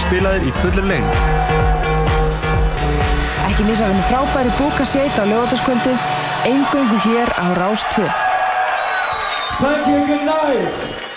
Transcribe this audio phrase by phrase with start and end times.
[0.00, 1.14] verða spilaðir í fullir lengt.
[3.48, 5.94] Ekki missa við með frábæri búkasveit á lögataskvöldi,
[6.46, 8.08] eingöngu hér á Rás 2.
[9.60, 11.09] Thank you, good night.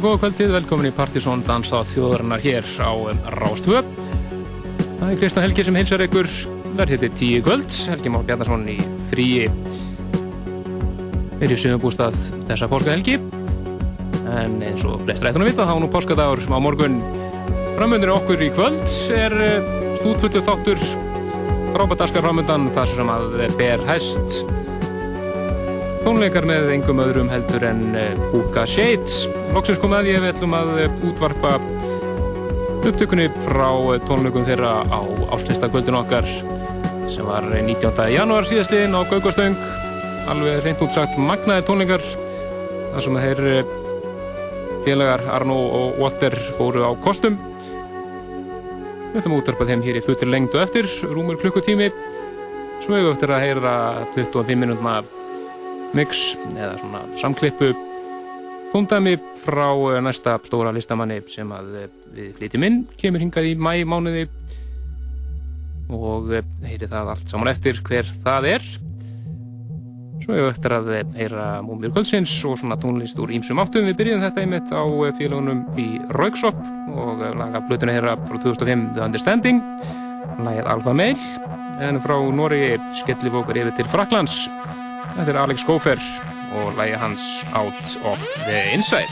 [0.00, 2.88] Já, góða kvöldið, velkomin í Partisón Dansa þjóðarinnar hér á
[3.34, 3.82] Rástvö.
[4.96, 6.28] Það er Kristján Helgi sem hilsar ykkur.
[6.78, 7.66] Verð hitti tíu kvöld.
[7.68, 8.78] Helgi Már Bjarnason í
[9.10, 9.50] fríi
[11.44, 12.16] er í sögubústað
[12.48, 13.18] þessa páskahelgi.
[14.38, 16.96] En eins og flest rættunum vita þá nú páskadagur á morgun.
[17.76, 19.68] Framöndir okkur í kvöld er eh,
[20.00, 20.80] stúdfullu þáttur.
[21.74, 24.40] Frábært askar framöndan þar sem að ber hæst.
[26.08, 30.52] Tónleikar með engum öðrum heldur en eh, Búka Shades Lóksins kom að ég við ætlum
[30.54, 31.56] að eh, útvarpa
[32.86, 35.00] upptökunni frá eh, tónleikum þeirra á
[35.34, 36.28] áslistakvöldinu okkar
[37.10, 37.90] sem var 19.
[38.14, 39.58] januar síðastliðin á Gaugostöng
[40.30, 43.74] alveg reynd útsagt magnaði tónleikar þar sem þeir eh,
[44.86, 47.42] félagar Arnó og Walter fóru á kostum.
[49.10, 51.90] Við ætlum að útvarpa þeim hér í futur lengtu eftir rúmur klukkutími.
[52.86, 53.76] Við eftir að heyra
[54.14, 55.00] 25 minútna
[55.90, 57.74] mix eða svona samklippu
[58.70, 63.56] tóndæmi frá eh, næsta stóra listamanni sem að eh, við flytjum inn, kemur hingað í
[63.58, 64.28] mæ mánuði
[65.90, 68.70] og eh, heyri það allt saman eftir hver það er.
[70.20, 73.88] Svo hefur eftir að heyra múmir kvöldsins og svona tónlist úr ímsum áttum.
[73.88, 74.84] Við byrjum þetta einmitt á
[75.18, 76.60] félagunum í Rauksop
[76.92, 79.64] og laga blötuna heyra frá 2005 The Understanding
[80.44, 81.18] lagið Alfa Mail
[81.80, 84.44] en frá Nóri skellif okkur yfir til Fraklands
[85.16, 85.98] þetta er Alex Gófer
[86.50, 87.20] og lægi hans
[87.54, 89.10] Out of the Inside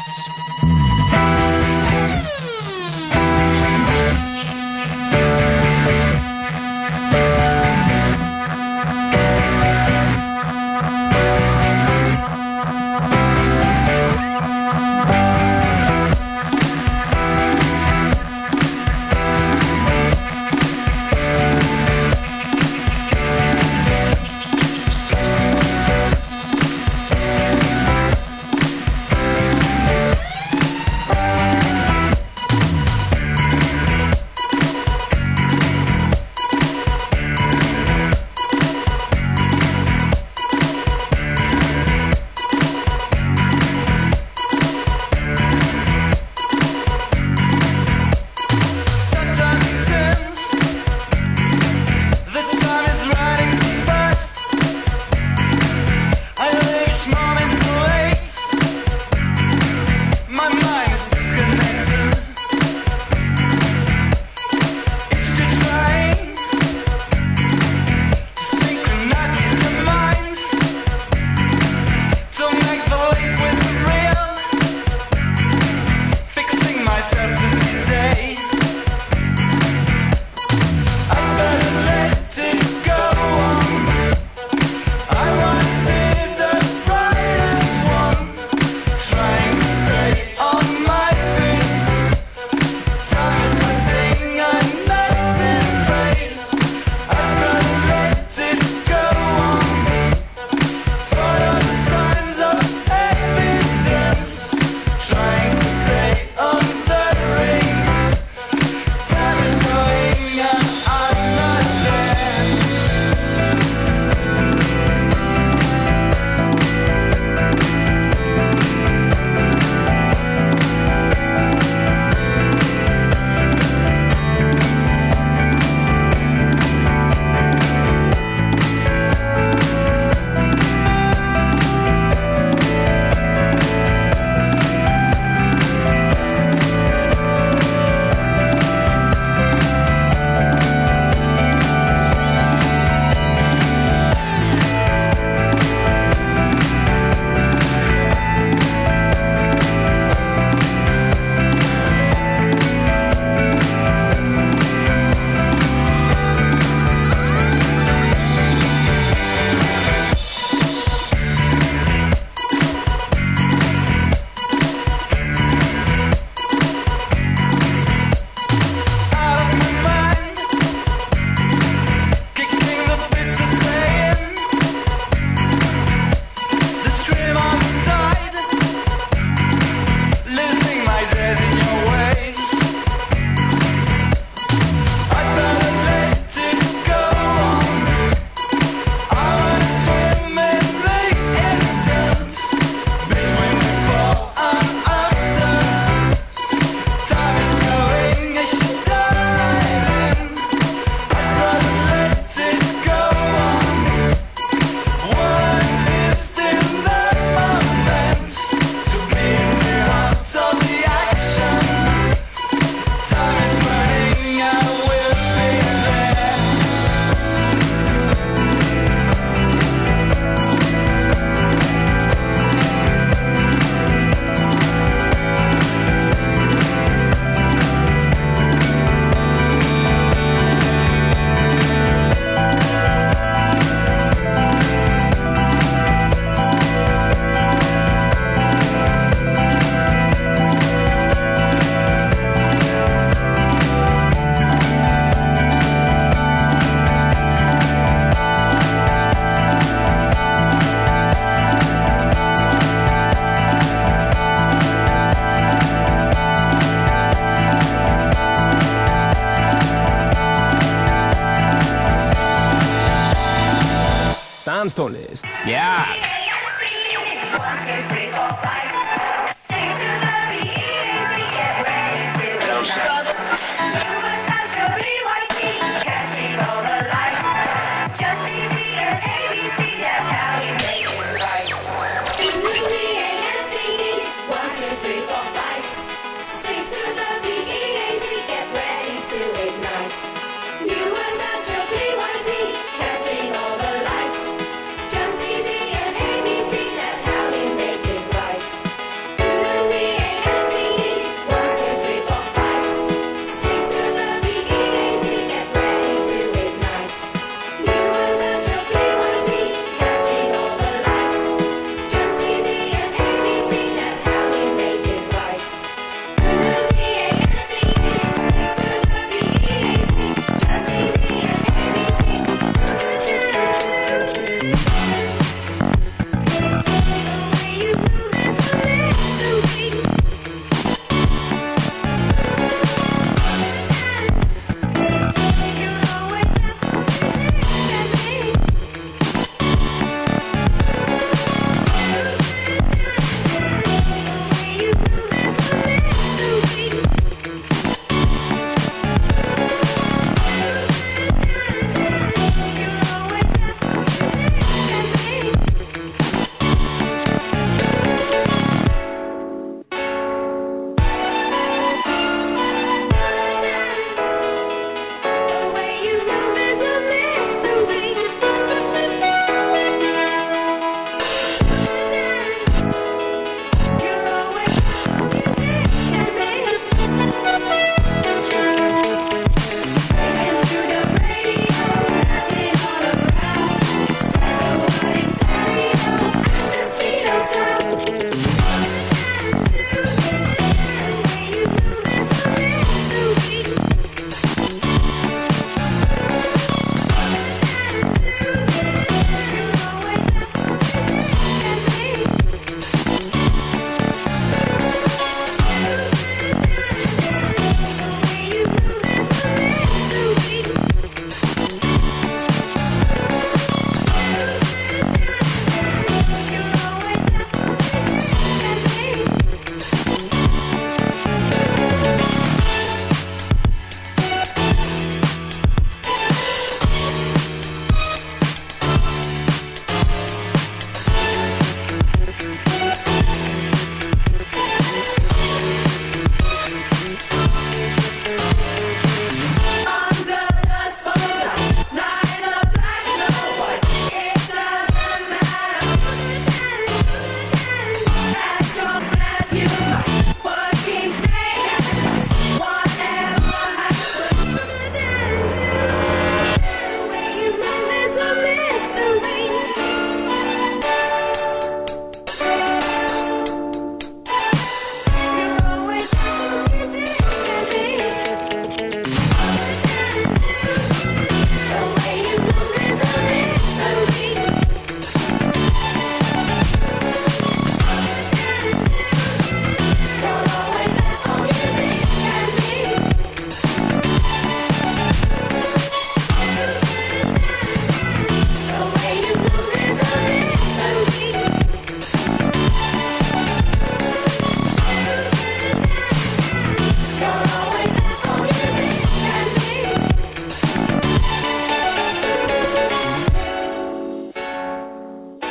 [264.68, 265.24] danstónlist.
[265.46, 265.97] Já!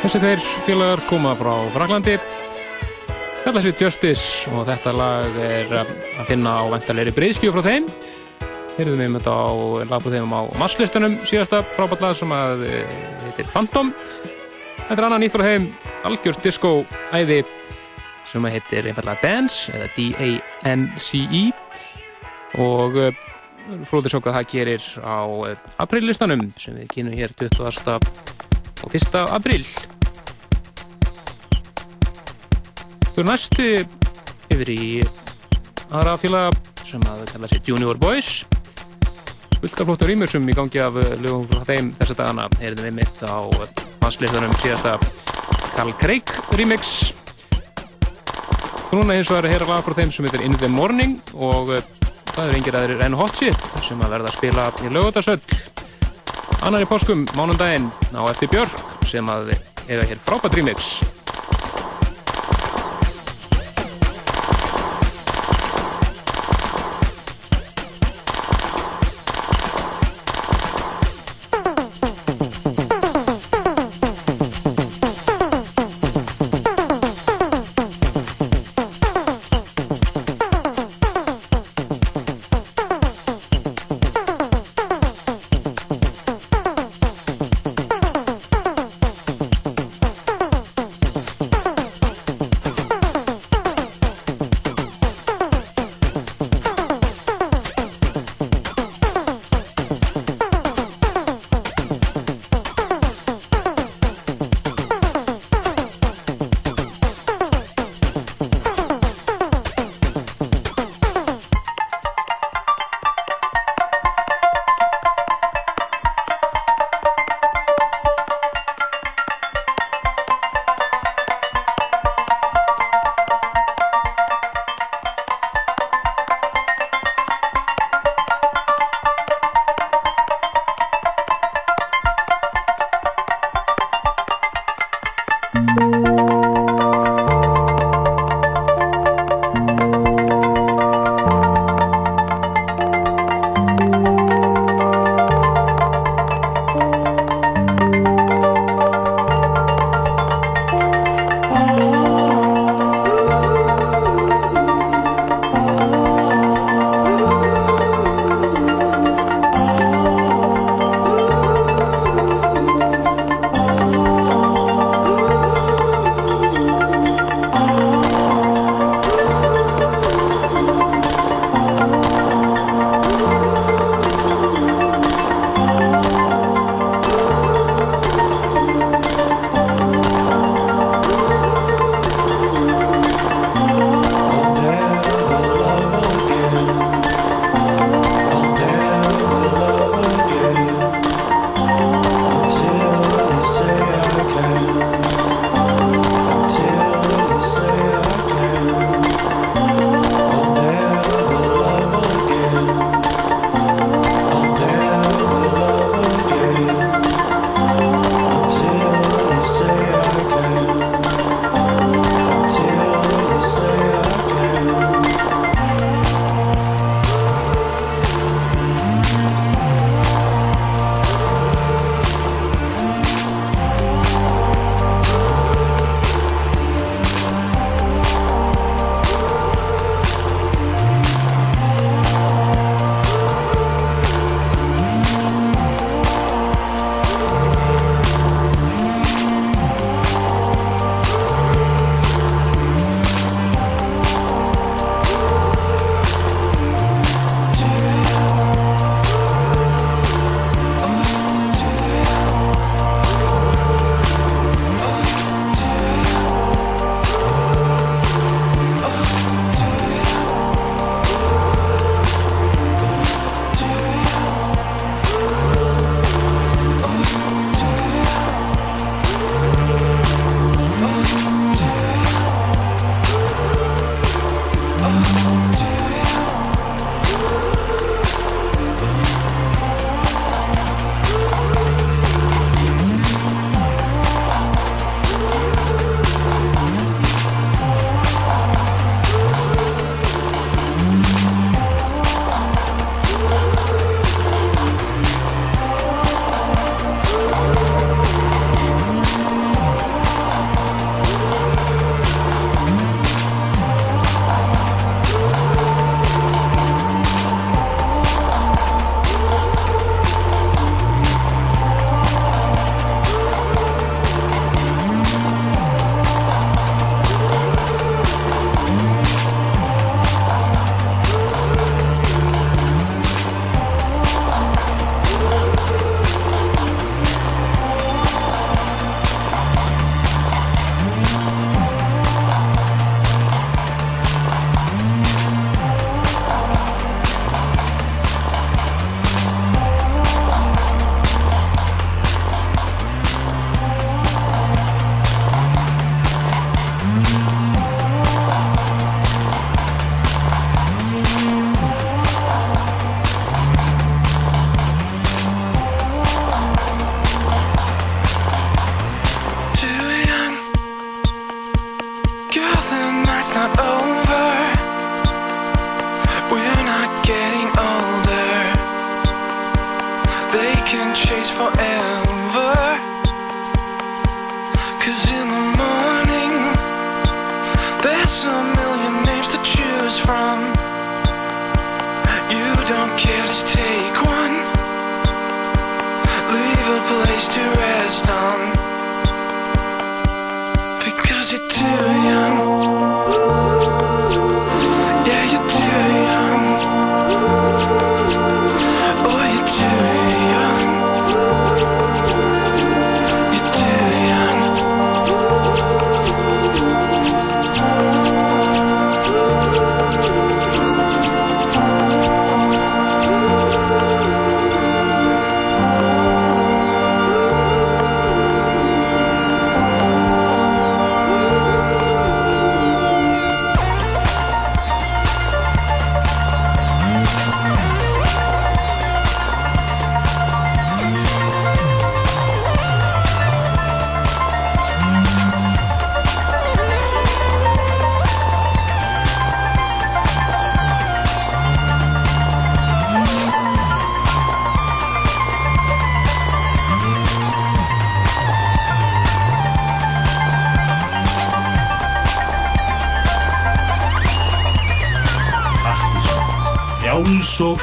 [0.08, 2.14] Þessi þeir félagar koma frá Fraklandi
[3.42, 5.90] Þetta sé Justice og þetta lag er að
[6.30, 7.84] finna á vendalegri breyðskju frá þeim
[8.78, 9.52] Heyrðum við þetta á
[9.90, 12.94] lag frá þeim á masslistunum síðasta frábært lag sem að eh,
[13.26, 13.90] heitir Phantom
[14.78, 15.66] Þetta er annan nýtt frá þeim
[16.08, 16.72] algjörst disco
[17.12, 17.42] æði
[18.32, 21.44] sem heitir einfallega Dance eða D-A-N-C-E
[22.64, 23.12] og uh,
[23.92, 25.52] fróðið svo hvað það gerir á uh,
[25.84, 27.92] aprillistanum sem við kynum hér 20.
[28.88, 29.22] og 1.
[29.28, 29.64] apríl
[33.18, 33.64] Er næstu
[34.46, 34.82] yfir í
[35.90, 38.44] aðra félaga sem að kalla sér Junior Boys.
[39.56, 42.44] Fullt af flottur rýmur sem í gangi af lögum frá þeim þessa dagana.
[42.60, 43.42] Heyrðum við mitt á
[44.04, 44.94] basslistanum síðasta
[45.72, 47.10] Carl Craig remix.
[48.86, 51.74] Og núna hins vegar að heyra lag frá þeim sem heitir In the Morning og
[51.74, 51.82] uh,
[52.36, 55.42] það er engir aðrir enn hot shit sem að verða að spila í lögutarsöll
[56.62, 59.56] annar í páskum, mánundaginn á eftir Björk sem að
[59.88, 61.00] eiga hér frábært remix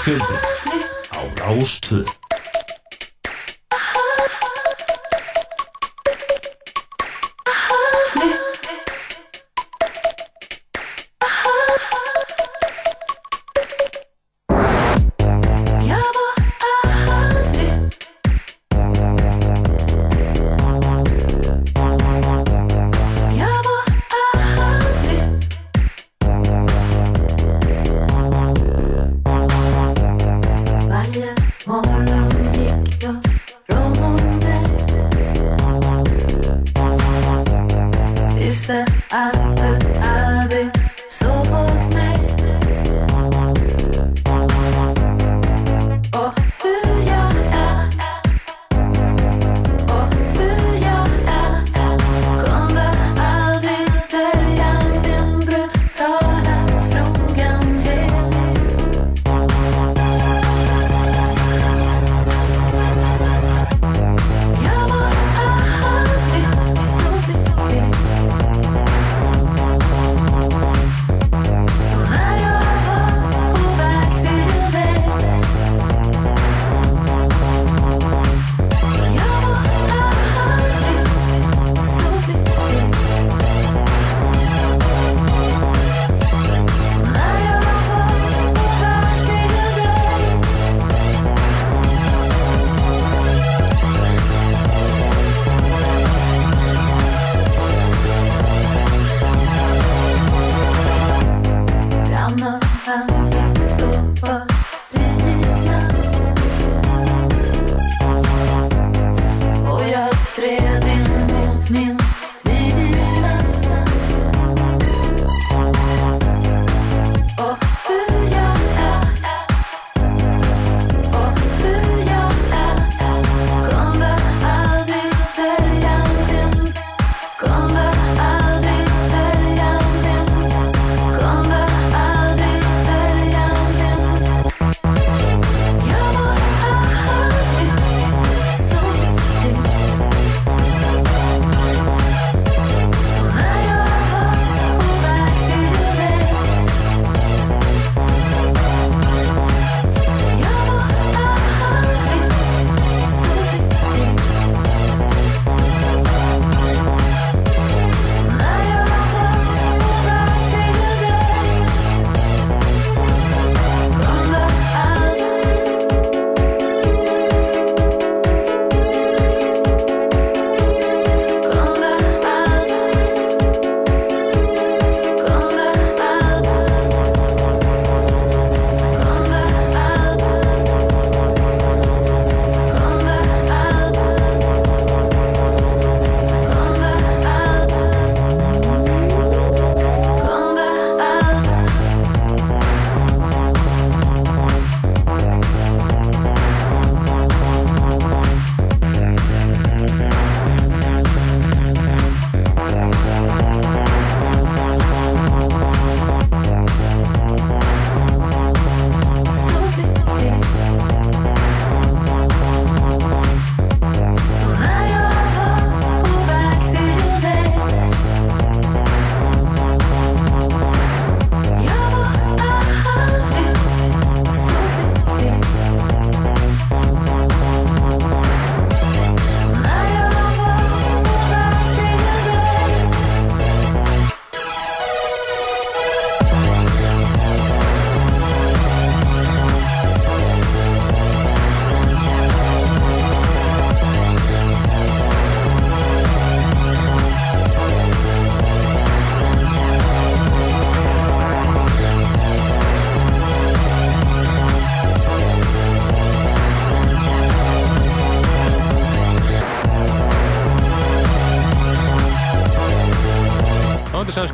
[0.05, 0.34] Jáls og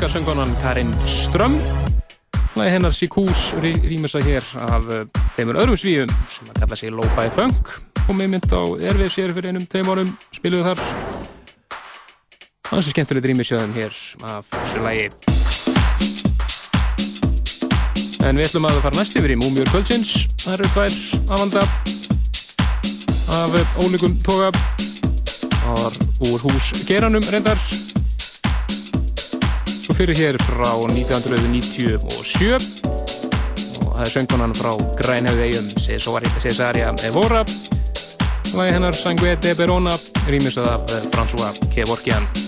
[0.02, 1.62] sænska söngunan Karin Ström
[2.56, 4.84] Lagi hennar Sikús rýmisa hér af
[5.36, 7.70] þeimur öðrum svíum sem að kalla sig Lo-Fi Funk.
[8.10, 10.82] Og með mynd á Erfið sér fyrir einum tveim árum spiluðu þar.
[12.72, 13.94] Hansi skemmtilegt rýmisjöðum hér
[14.26, 15.06] af þessu lagi.
[18.26, 20.16] En við ætlum að fara næst yfir í Múmjör Kvöldsins.
[20.42, 20.98] Það eru tvær
[21.30, 21.68] afanda
[23.38, 24.50] af ólíkum toga.
[25.62, 27.90] Það var úr hús geranum reyndar
[30.02, 35.68] fyrir hér frá 1997 og það er söngkonan frá Grænhöfði eigum
[36.42, 37.46] Cesaria Evora.
[38.58, 39.94] Lagi hennar Sangue de Verona
[40.26, 42.40] rýmisað af François Kevorkian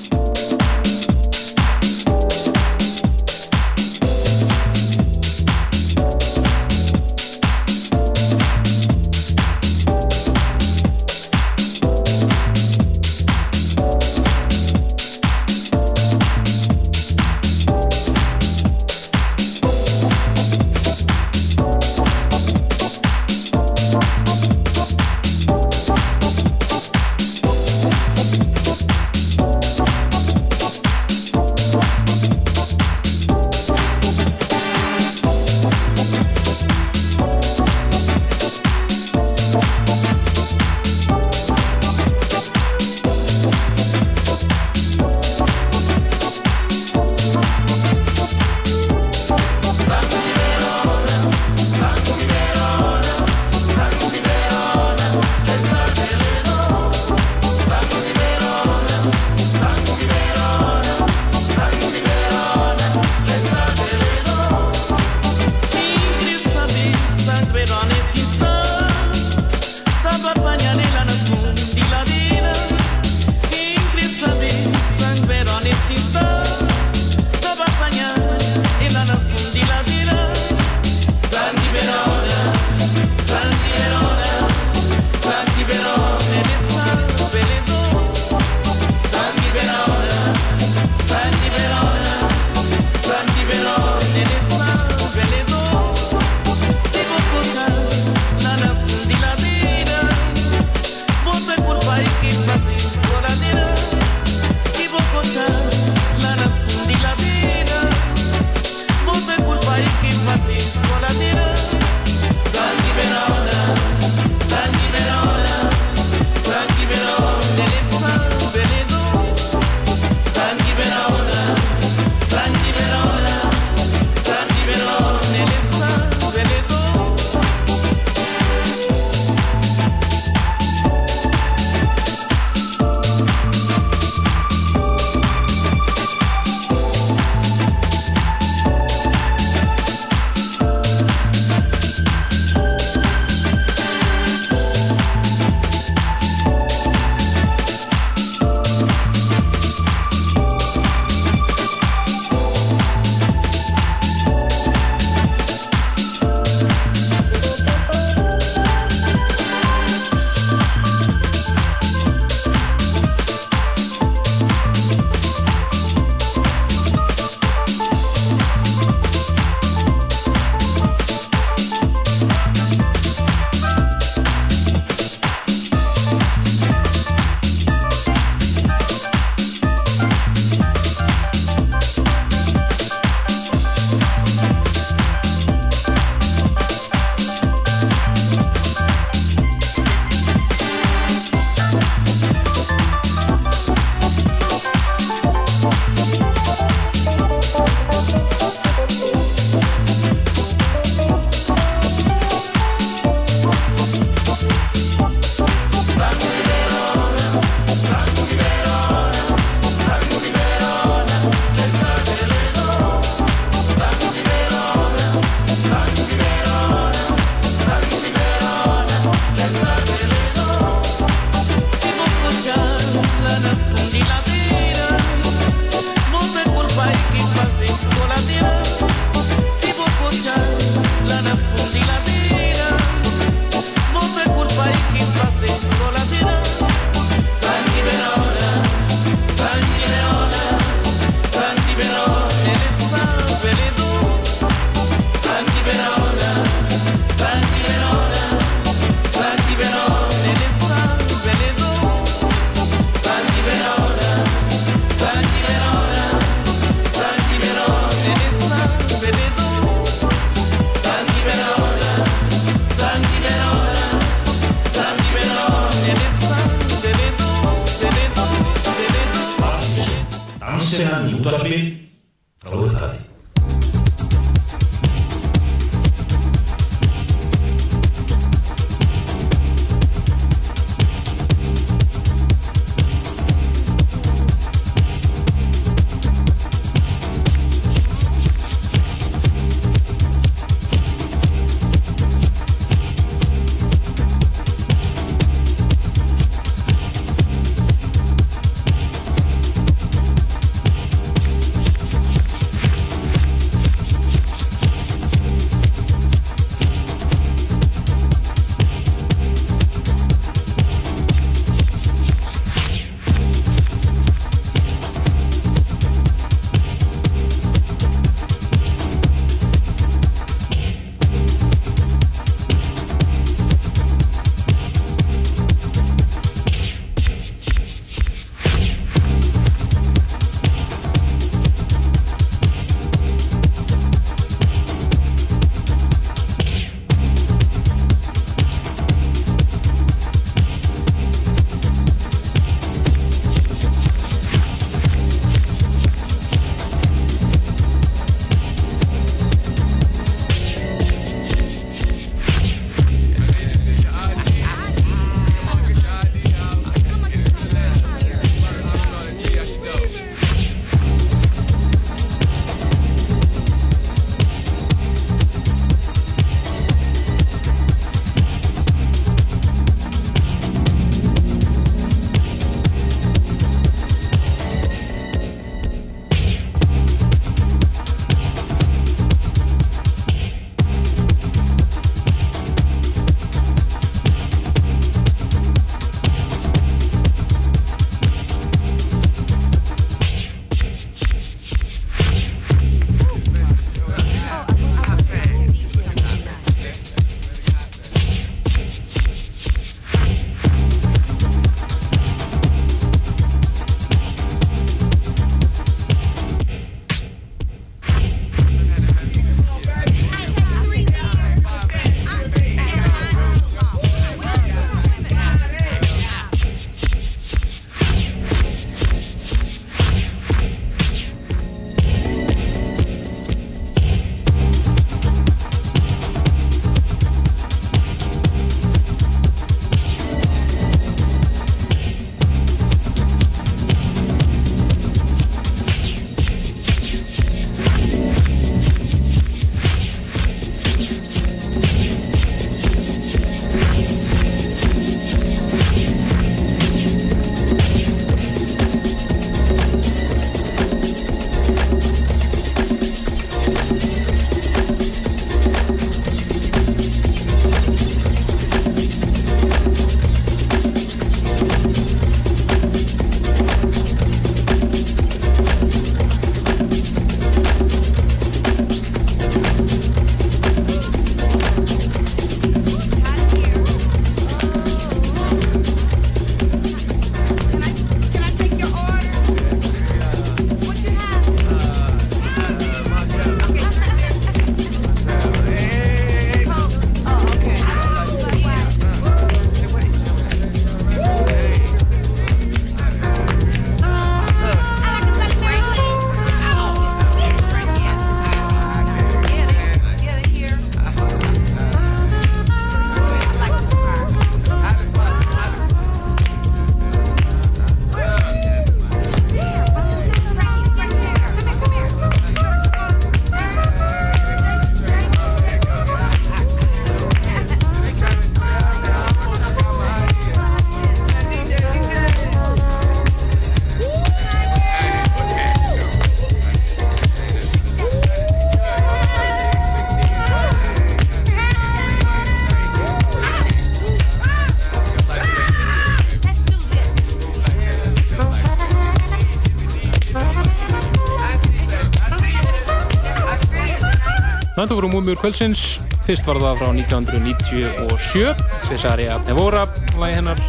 [544.63, 545.61] Þetta voru múmjur kvöldsins.
[546.07, 548.29] Fyrst var það frá 1997
[548.63, 549.65] Cesaria Evora
[549.99, 550.39] Lægi hennar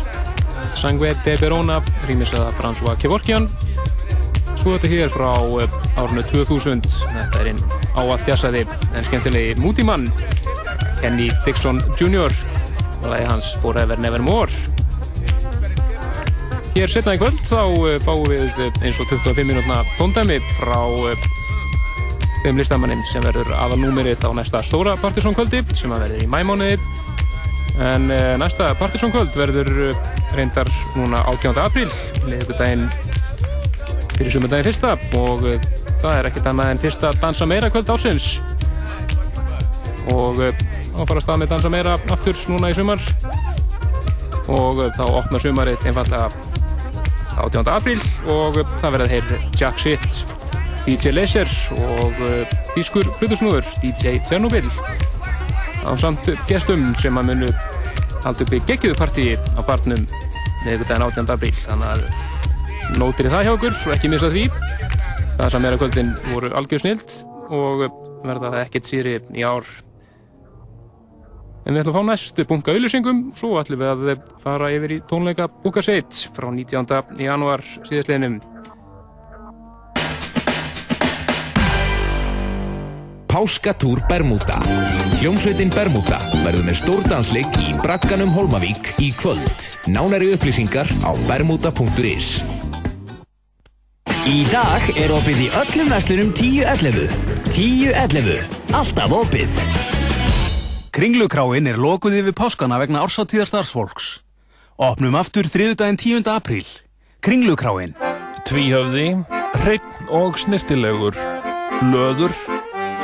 [0.78, 3.48] Sangue de Verona Rýmisaða François Kevorkian.
[4.54, 5.32] Svo þetta hér frá
[5.64, 7.58] eh, árinu 2000 Þetta er einn
[7.98, 8.62] áallt jæsaði
[8.94, 10.06] en skemmtilegi mútimann
[11.00, 12.30] Kenny Dixon Jr.
[13.10, 14.54] Lægi hans Forever Nevermore
[16.78, 20.78] hér setna í kvöld þá uh, fáum við uh, eins og 25 minútna tóndæmi frá
[22.44, 26.28] þeim listamanninn sem verður aðal númerið á næsta stóra Partiðsson kvöldi sem að verður í
[26.28, 26.76] mæmániði
[27.82, 30.68] en uh, næsta Partiðsson kvöld verður uh, reyndar
[30.98, 31.56] núna 18.
[31.62, 31.88] apríl
[32.26, 32.84] miðvikudaginn
[34.14, 35.70] fyrir sumundaginn fyrsta og uh,
[36.02, 38.28] það er ekkert annað en fyrsta dansa meira kvöld ásins
[40.12, 43.00] og þá fara að stað með dansa meira aftur núna í sumar
[44.52, 46.28] og þá opna sumarið einfallega
[47.40, 47.72] 18.
[47.72, 47.98] apríl
[48.30, 50.24] og það verða þeir Jack Shit,
[50.84, 54.66] DJ Laser og uh, Þýskur Frutusnúður, DJ Tjernobyl
[55.84, 57.50] á samt gestum sem að munu
[58.24, 60.04] halda upp í geggjöðu partíi á barnum
[60.64, 61.32] með daginn 18.
[61.34, 64.44] apríl þannig að nótir það hjá okkur og ekki missa því
[65.38, 67.18] það sem er að kvöldin voru algjör snild
[67.52, 67.88] og
[68.24, 69.68] verða það ekkert síðri í ár
[71.64, 74.98] En við ætlum að fá næstu bunga auðlýsingum, svo ætlum við að fara yfir í
[75.08, 76.90] tónleika Búka Seit frá 19.
[77.24, 78.36] januar síðastliðinum.
[83.34, 84.60] Páskatúr Bermuda
[85.18, 89.64] Hljómsveitin Bermuda verður með stórdansleik í Bragganum Holmavík í kvöld.
[89.90, 92.28] Nánari upplýsingar á bermuda.is
[94.30, 97.10] Í dag er opið í öllum verslunum 10.11.
[97.50, 98.54] 10.11.
[98.70, 99.58] Alltaf opið.
[100.94, 104.20] Kringlukráin er lokuð yfir páskana vegna ársáttíðar starfsfólks.
[104.78, 106.30] Opnum aftur þriðudaginn 10.
[106.30, 106.70] apríl.
[107.18, 107.98] Kringlukráin.
[108.46, 109.08] Tvíhöfði,
[109.64, 111.18] hreitt og snirtilegur.
[111.82, 112.30] Löður,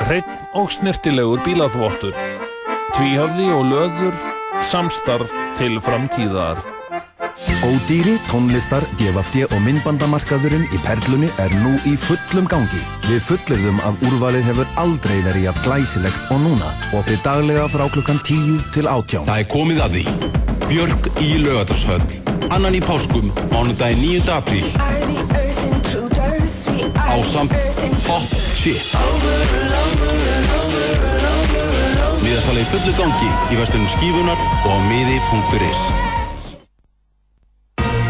[0.06, 2.16] hreitt og snirtilegur bílaþvottur.
[2.96, 4.20] Tvíhöfði og löður,
[4.66, 6.60] samstarf til framtíðar.
[7.60, 12.80] Ódýri, tónlistar, DFFD og myndbandamarkaðurinn í Perlunni er nú í fullum gangi.
[13.04, 16.72] Við fullirðum að úrvalið hefur aldrei verið jafn glæsilegt og núna.
[16.96, 19.28] Opið daglega frá klukkan 10 til 18.
[19.28, 20.04] Það er komið að því.
[20.70, 22.08] Björk í laugardarshöll.
[22.50, 24.32] Annan í páskum, mánudaginn 9.
[24.40, 26.09] apríl.
[26.30, 27.50] Á samt
[28.06, 28.22] Top
[28.54, 28.92] Shit.
[32.22, 35.80] Miðastalegi fullu gangi í vestunum skífunar og á miði.is.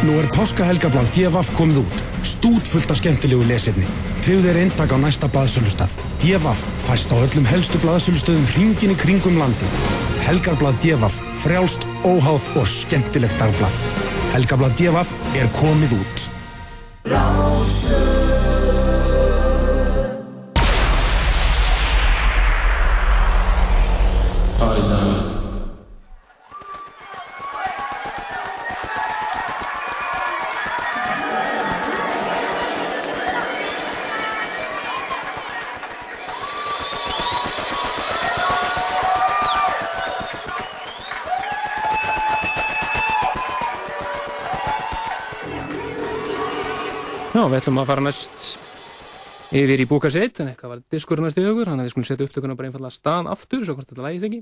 [0.05, 2.03] Nú er páskahelgablað DFF komið út.
[2.29, 3.89] Stút fullt af skemmtilegu lesefni.
[4.27, 5.95] Tryggðu þeir eintak á næsta blaðsölustaf.
[6.21, 9.79] DFF fæst á öllum helstu blaðsölustöðum hringin í kringum landið.
[10.27, 13.81] Helgarblað DFF, frjálst, óháð og skemmtilegt dagblað.
[14.37, 16.30] Helgablað DFF er komið út.
[17.11, 18.21] 老师。
[24.63, 25.30] Oh.
[47.31, 48.47] Já, við ætlum að fara næst
[49.55, 52.07] yfir í Búka Seit, en eitthvað var diskur næst í augur, þannig að við skulum
[52.09, 54.41] setja upptökuna bara einfallega stað aftur, svo hvort þetta lægist ekki.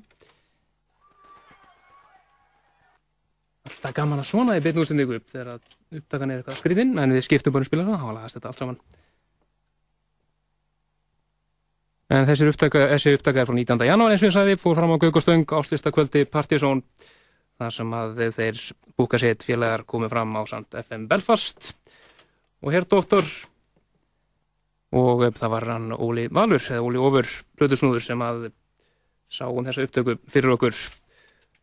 [3.68, 7.12] Alltaf gaman að svona í byrnu útsendingu upp þegar að upptakan er eitthvað skrítinn, en
[7.12, 8.78] við skiptum bara um spilarna, þá lagast þetta allt saman.
[12.16, 13.84] En þessi upptaka, upptaka er frá 19.
[13.84, 16.80] janúar eins og ég sagði, fór fram á Gaugostöng áslistakvöldi Partizón,
[17.60, 18.62] þar sem að þeir
[18.96, 21.74] Búka Seit félagar komið fram á samt FM Belfast
[22.62, 23.26] og hér doktor.
[24.96, 27.28] Og eh, það var hann Óli Valur eða Óli Ófur
[27.58, 28.48] Plötusnúður sem að
[29.28, 30.76] sá um þessa upptöku fyrir okkur.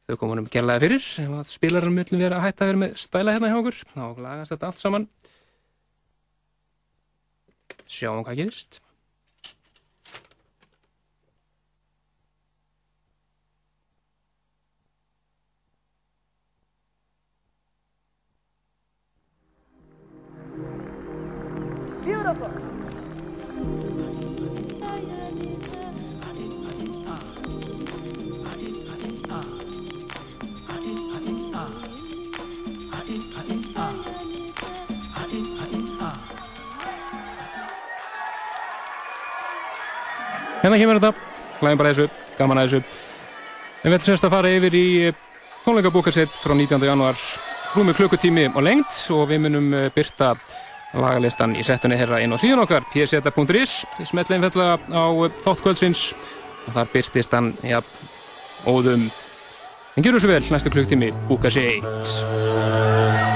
[0.05, 3.33] Þau komum um gerlega fyrir sem að spilarinn möllum vera að hætta vera með stæla
[3.33, 3.83] hérna hjá okkur.
[3.95, 5.07] Þá lagast þetta allt saman.
[7.85, 8.84] Sjáum hvað gerist
[22.25, 22.49] Beautiful.
[40.63, 41.13] Hérna kemur þetta,
[41.59, 42.09] hlæðum bara þessu,
[42.39, 42.79] gaman að þessu.
[43.83, 44.85] En við ætlum semst að fara yfir í
[45.61, 46.89] tónleikabókarsett frá 19.
[46.89, 47.25] januar,
[47.77, 50.33] rúmi klukkutími og lengt og við munum eh, byrta
[50.95, 53.77] lagalistan í settunni herra inn á síðan okkar, pseta.is,
[54.07, 55.05] smetla einfallega á
[55.45, 56.07] þáttkvöldsins
[56.65, 57.79] og þar byrtist hann, já,
[58.65, 59.07] óðum.
[59.95, 63.34] En gjörum svo vel, næstu klukkutími, búka sér eitt.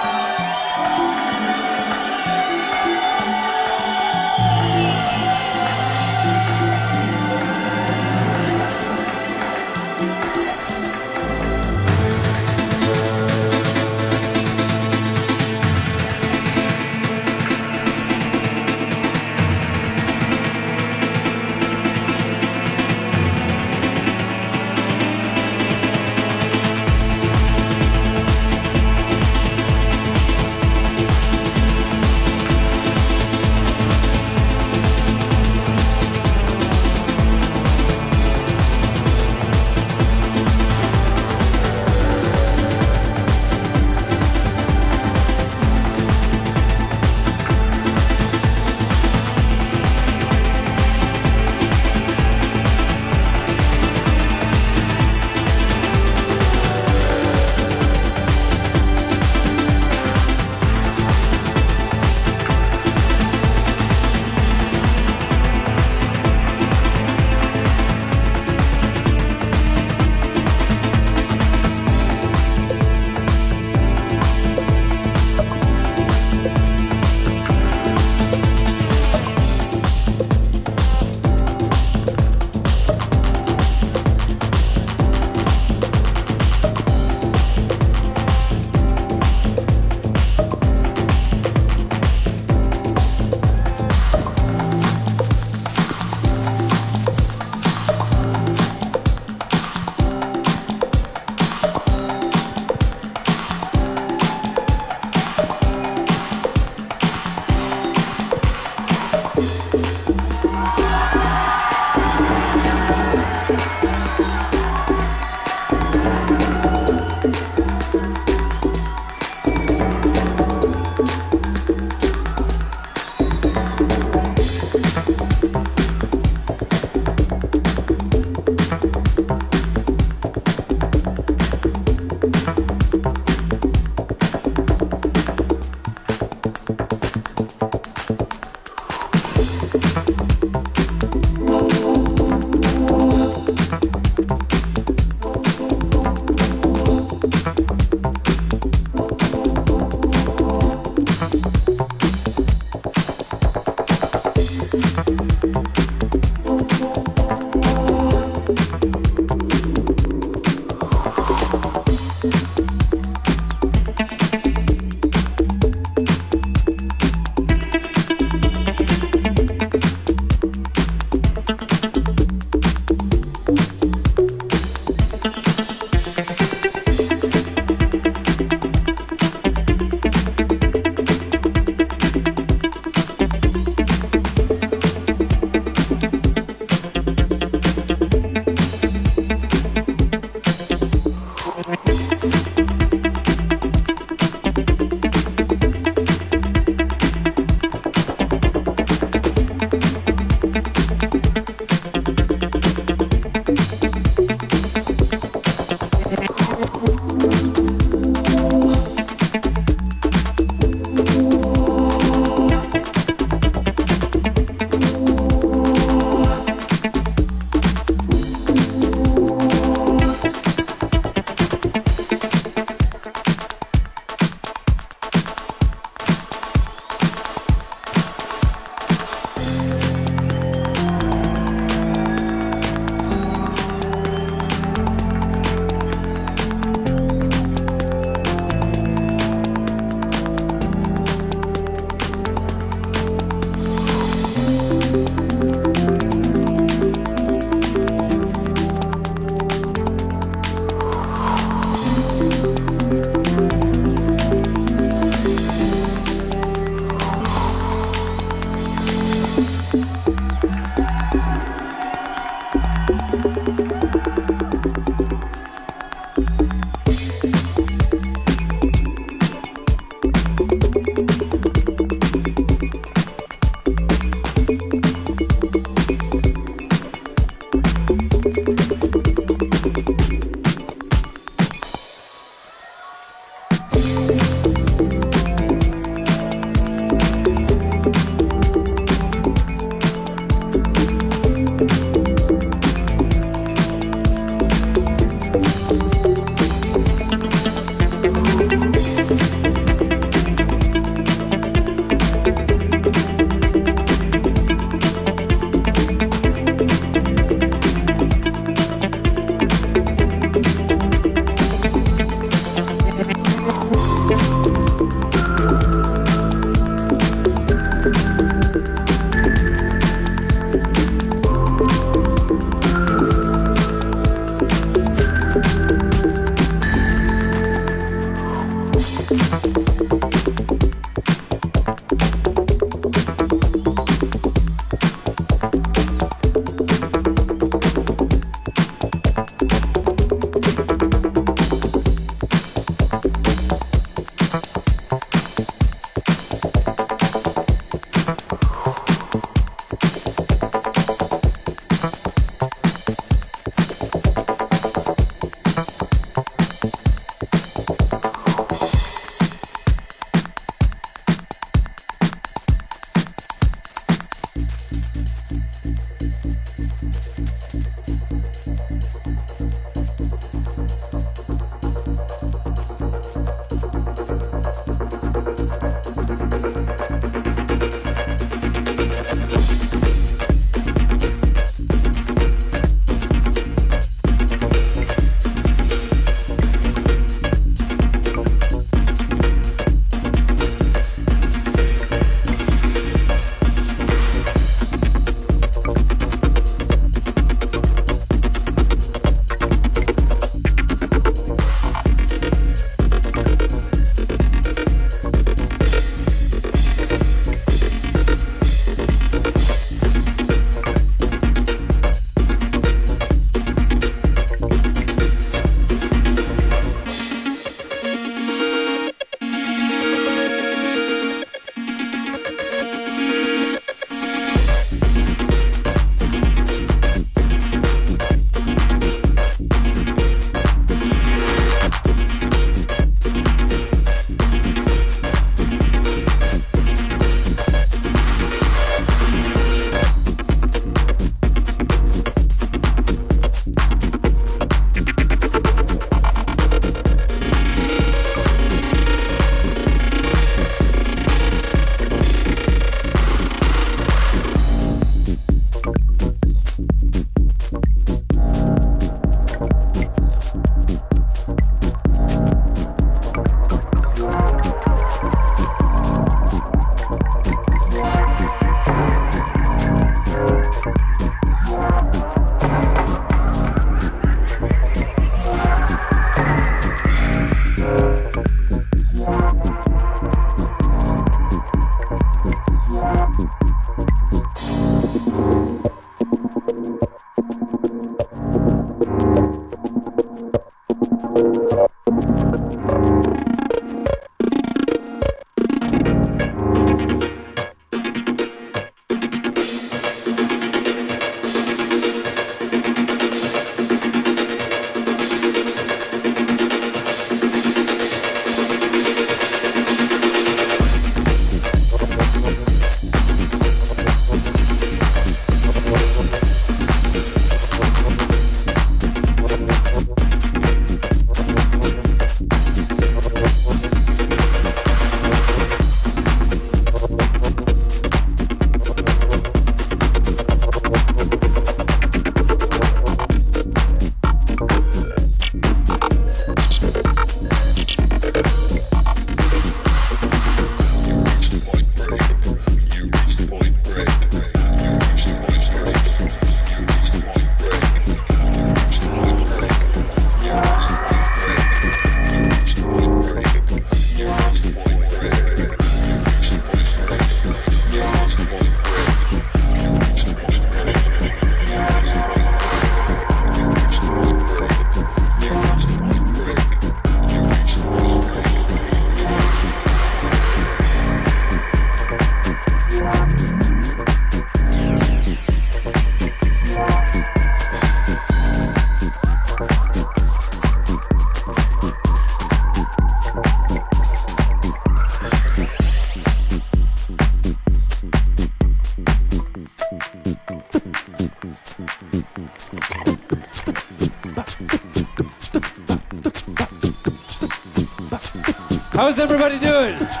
[598.91, 600.00] How's everybody doing?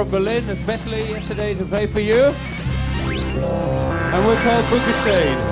[0.00, 2.32] From Berlin, especially yesterday, to play for you.
[4.14, 5.49] And we're called Bukashade.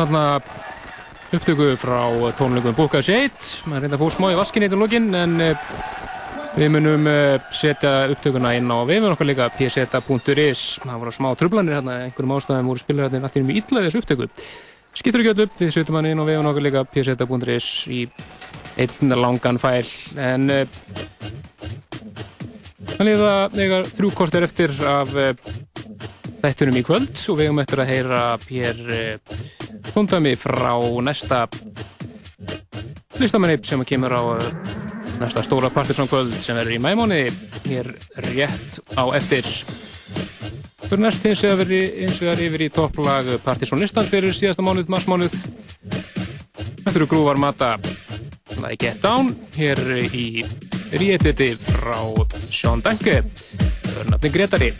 [0.00, 3.36] Heyrðum þarna upptöku frá tónleikum Búka Shade.
[3.68, 5.74] Maður reynda að fór smá í vaskinni í lokin, en uh,
[6.54, 10.62] við munum uh, setja upptökuna inn á vefun okkar líka, pseta.is.
[10.80, 14.30] Það voru smá trublanir hérna, einhverjum ástæðum voru spilararnir allir mjög illa við þessu upptöku.
[14.96, 18.02] Skiptur ekki öll upp, við setjum hann inn á vefun okkar líka, pseta.is í
[18.80, 19.84] einn langan fæl,
[20.16, 20.64] en uh,
[22.96, 25.12] það liða þegar þrjú kortir eftir af
[26.40, 28.86] þættunum í kvöld og við höfum eftir að heyra Pér
[29.94, 31.46] Kondami frá næsta
[33.20, 34.50] listamanni sem kemur á eh,
[35.20, 37.22] næsta stóra partisan kvöld sem verður í mæmóni
[37.68, 37.94] hér
[38.30, 39.46] rétt á eftir.
[40.90, 45.36] Fyrir næst hins vegar eins vegar yfir í topplag Partisan listans fyrir síðasta mánuð, marsmánuð
[46.80, 47.76] Þetta eru grúvar mata
[48.58, 49.78] Like Get Down hér
[50.10, 50.42] í
[50.90, 52.00] réttiti frá
[52.50, 53.20] Sean Danke
[54.00, 54.72] Örnafni Gretari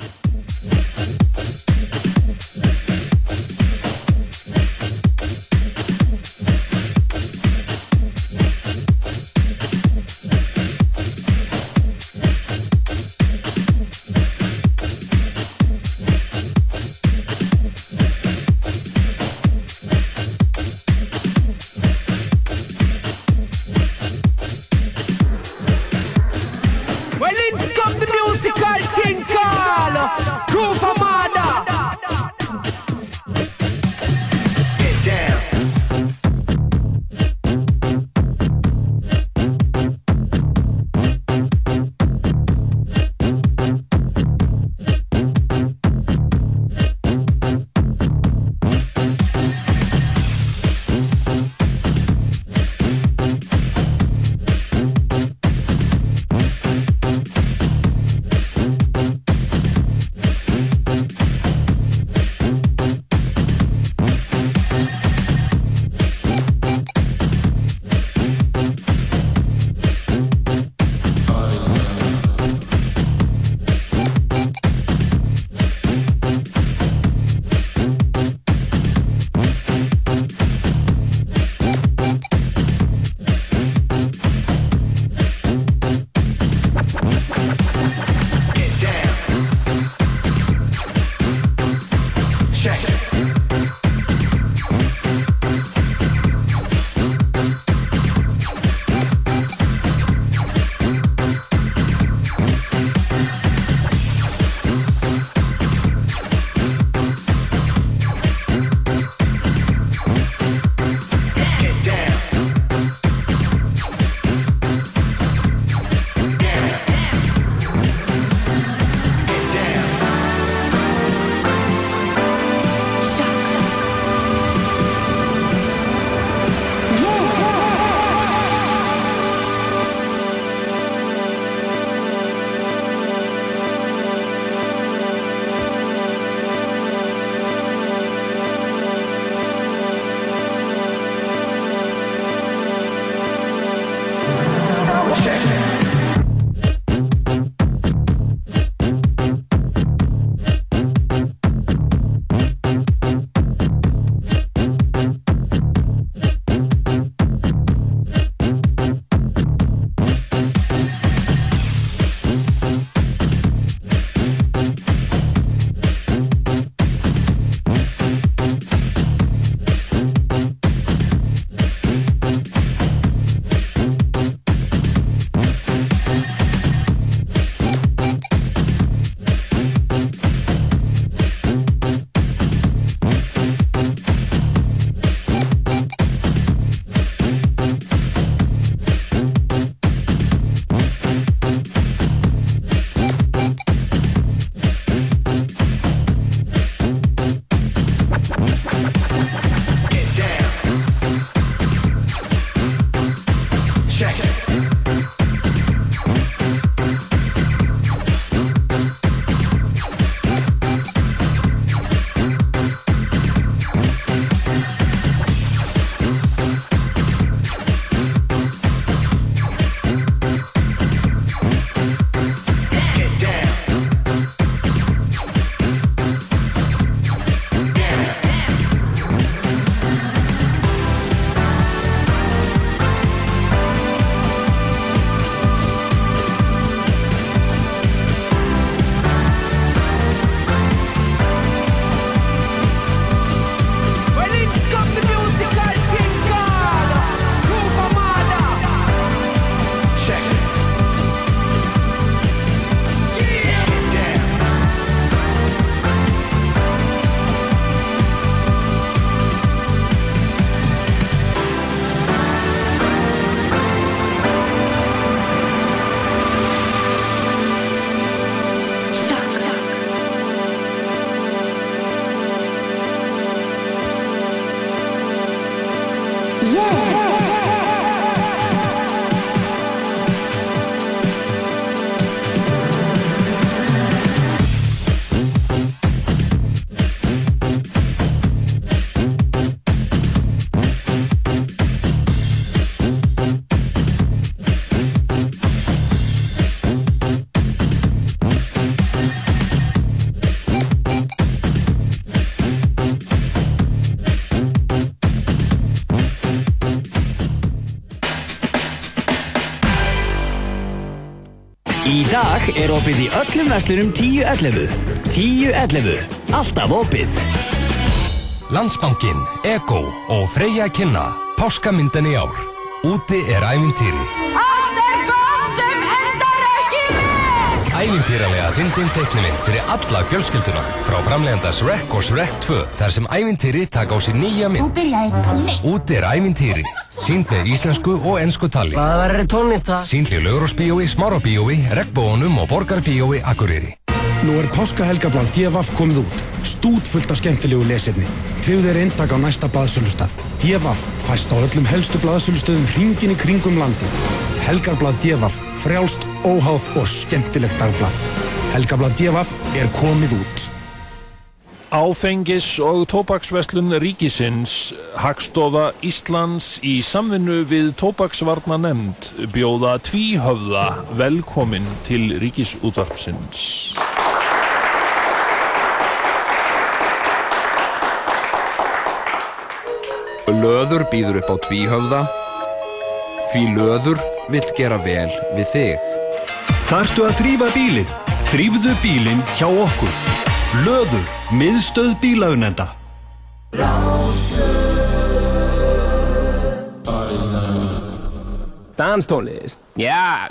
[312.20, 314.72] dag er opið í öllum verslunum 10.11.
[315.14, 316.16] 10.11.
[316.36, 317.20] Alltaf opið.
[318.52, 319.80] Landsbankin, Ego
[320.12, 321.06] og Freyja kynna
[321.38, 322.34] Páskamyndan í ár.
[322.84, 324.04] Úti er ævintýri.
[324.36, 331.54] Allt er gott sem endar ekki með ævintýralega fyndin teiknumynd fyrir alla fjölskylduna frá framleganda
[331.56, 334.74] Shrek og Shrek 2 þar sem ævintýri taka á sér nýja mynd.
[334.76, 336.66] byrjaði Nei Úti er ævintýri,
[337.10, 338.76] sínd með íslensku og ensku tali.
[338.76, 339.86] Hvað verður tónlist það?
[339.88, 343.72] Sínd í Laugrósbíói, Smárabíói, Regbóunum og Borgarbíói Akureyri.
[344.22, 346.20] Nú er páskahelgablað DFF komið út.
[346.46, 348.06] Stút fullt af skemmtilegu lesefni.
[348.44, 350.14] Tryggðu þeir eintak á næsta blaðsölustað.
[350.44, 353.98] DFF fæst á öllum helstu blaðsölustöðum hringin í kringum landið.
[354.46, 358.00] Helgarblað DFF, frjálst, óháð og skemmtilegt dagblað.
[358.54, 360.50] Helgablað DFF er komið út.
[361.70, 370.64] Áfengis og tóbaksverslun ríkisins Hagstofa Íslands í samvinnu við tóbaksvarna nefnd bjóða tvíhöfða
[370.98, 373.44] velkomin til ríkisútvarpsins.
[380.26, 382.02] Löður býður upp á tvíhöfða
[383.30, 384.02] Því löður
[384.34, 385.90] vill gera vel við þig
[386.66, 387.94] Þarftu að þrýfa bílinn?
[388.30, 390.19] Þrýfðu bílinn hjá okkur.
[390.50, 392.64] Löður, miðstöð bílaunenda.
[398.74, 400.26] Danstónlist, já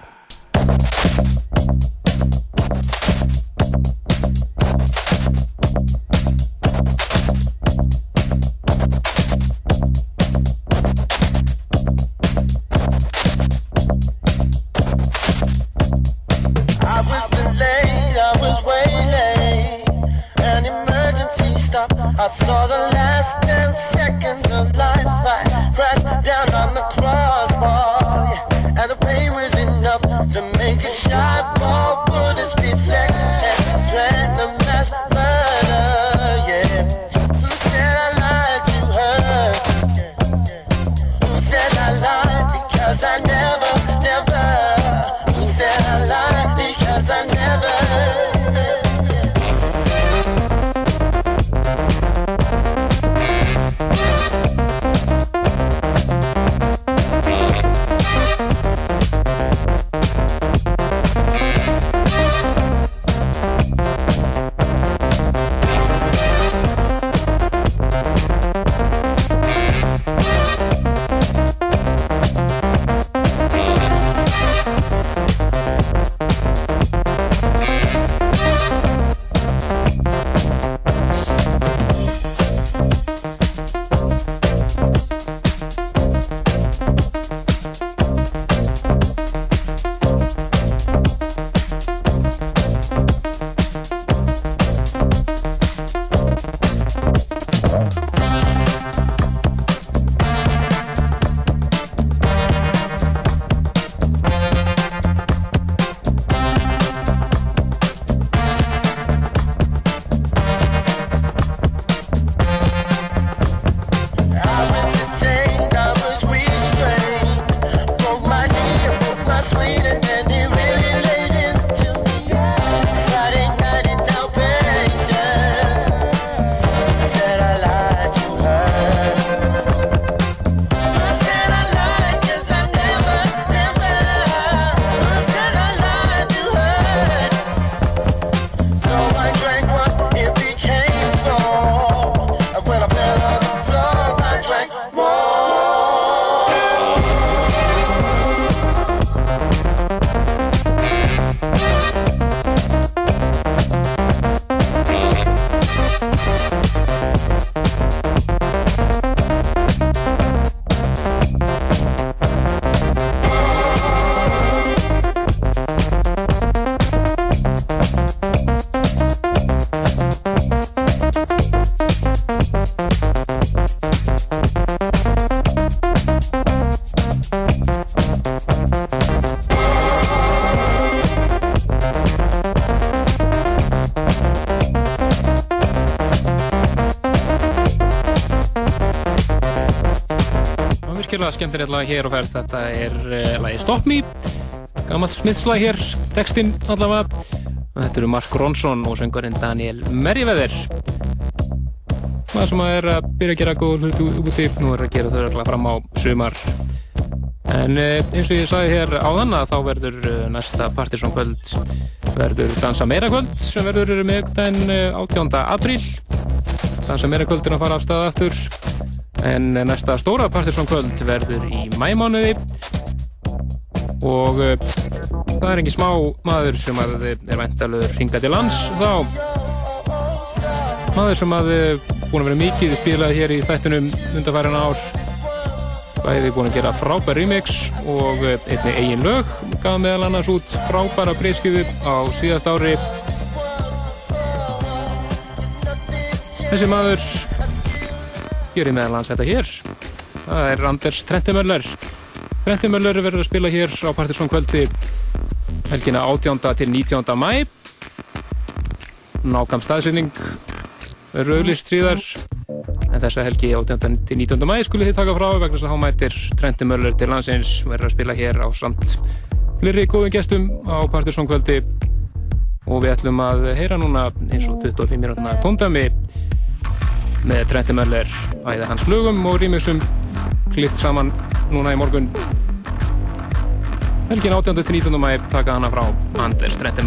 [191.39, 192.33] skemmtilegt lag hér og ferð.
[192.33, 194.01] Þetta er uh, lagi Stop Me.
[194.89, 195.77] Gammalt smitslag hér,
[196.11, 197.07] textinn allavega.
[197.69, 200.51] Og þetta eru Mark Ronson og söngurinn Daniel Merriweather.
[202.33, 205.21] Maður sem er að byrja að gera góð hluti úti, nú er að gera þau
[205.21, 206.39] allavega fram á sumar.
[207.55, 211.55] En uh, eins og ég sagði hér áðan að þá verður uh, næsta Partisan kvöld
[212.19, 214.59] verður Dansa meira kvöld sem verður með den
[214.91, 215.31] 18.
[215.45, 215.79] apríl.
[216.89, 218.58] Dansa meira kvöldin að fara af stað aftur
[219.29, 222.33] en næsta stóra Partisan kvöld verður í mæmánuði
[224.05, 224.53] og uh,
[225.39, 225.89] það er engin smá
[226.27, 228.91] maður sem að er væntalur hringa til lands þá.
[230.95, 234.85] Maður sem að er búin að vera mikið spilað hér í þættunum undanfærin ár.
[235.99, 239.29] Bæði búin að gera frábær remix og einni eigin lög.
[239.63, 242.77] Gaf meðal annars út frábæra breyskjöfu á síðast ári.
[246.49, 247.03] Þessi maður
[248.59, 249.49] gerir meðal annars þetta hér
[250.25, 251.67] það er Anders Trentimöller
[252.43, 254.65] Trentimöller verður að spila hér á Partiðsson kvöldi
[255.69, 256.41] helgina 18.
[256.59, 257.13] til 19.
[257.15, 257.45] mæ
[259.23, 260.11] nákvæm staðsynning
[261.13, 262.03] verður auðlist síðar
[262.89, 263.99] en þessa helgi 18.
[264.09, 264.43] til 19.
[264.49, 267.95] mæ skulle þið taka frá vegna þess að þá mætir Trentimöller til landsins verður að
[267.95, 268.99] spila hér á samt
[269.61, 271.61] fleiri góðum gestum á Partiðsson kvöldi
[272.69, 275.87] og við ætlum að heyra núna eins og 25 minútna tóndami
[277.27, 278.07] með Trenti Möller
[278.45, 279.81] bæði hans lögum og rýmixum
[280.53, 281.11] klift saman
[281.51, 282.07] núna í morgun
[284.09, 284.63] helgin 18.
[284.63, 284.97] til 19.
[285.01, 285.85] mæ taka hana frá
[286.23, 286.85] Anders Trenti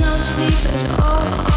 [0.00, 1.51] no sleep at all.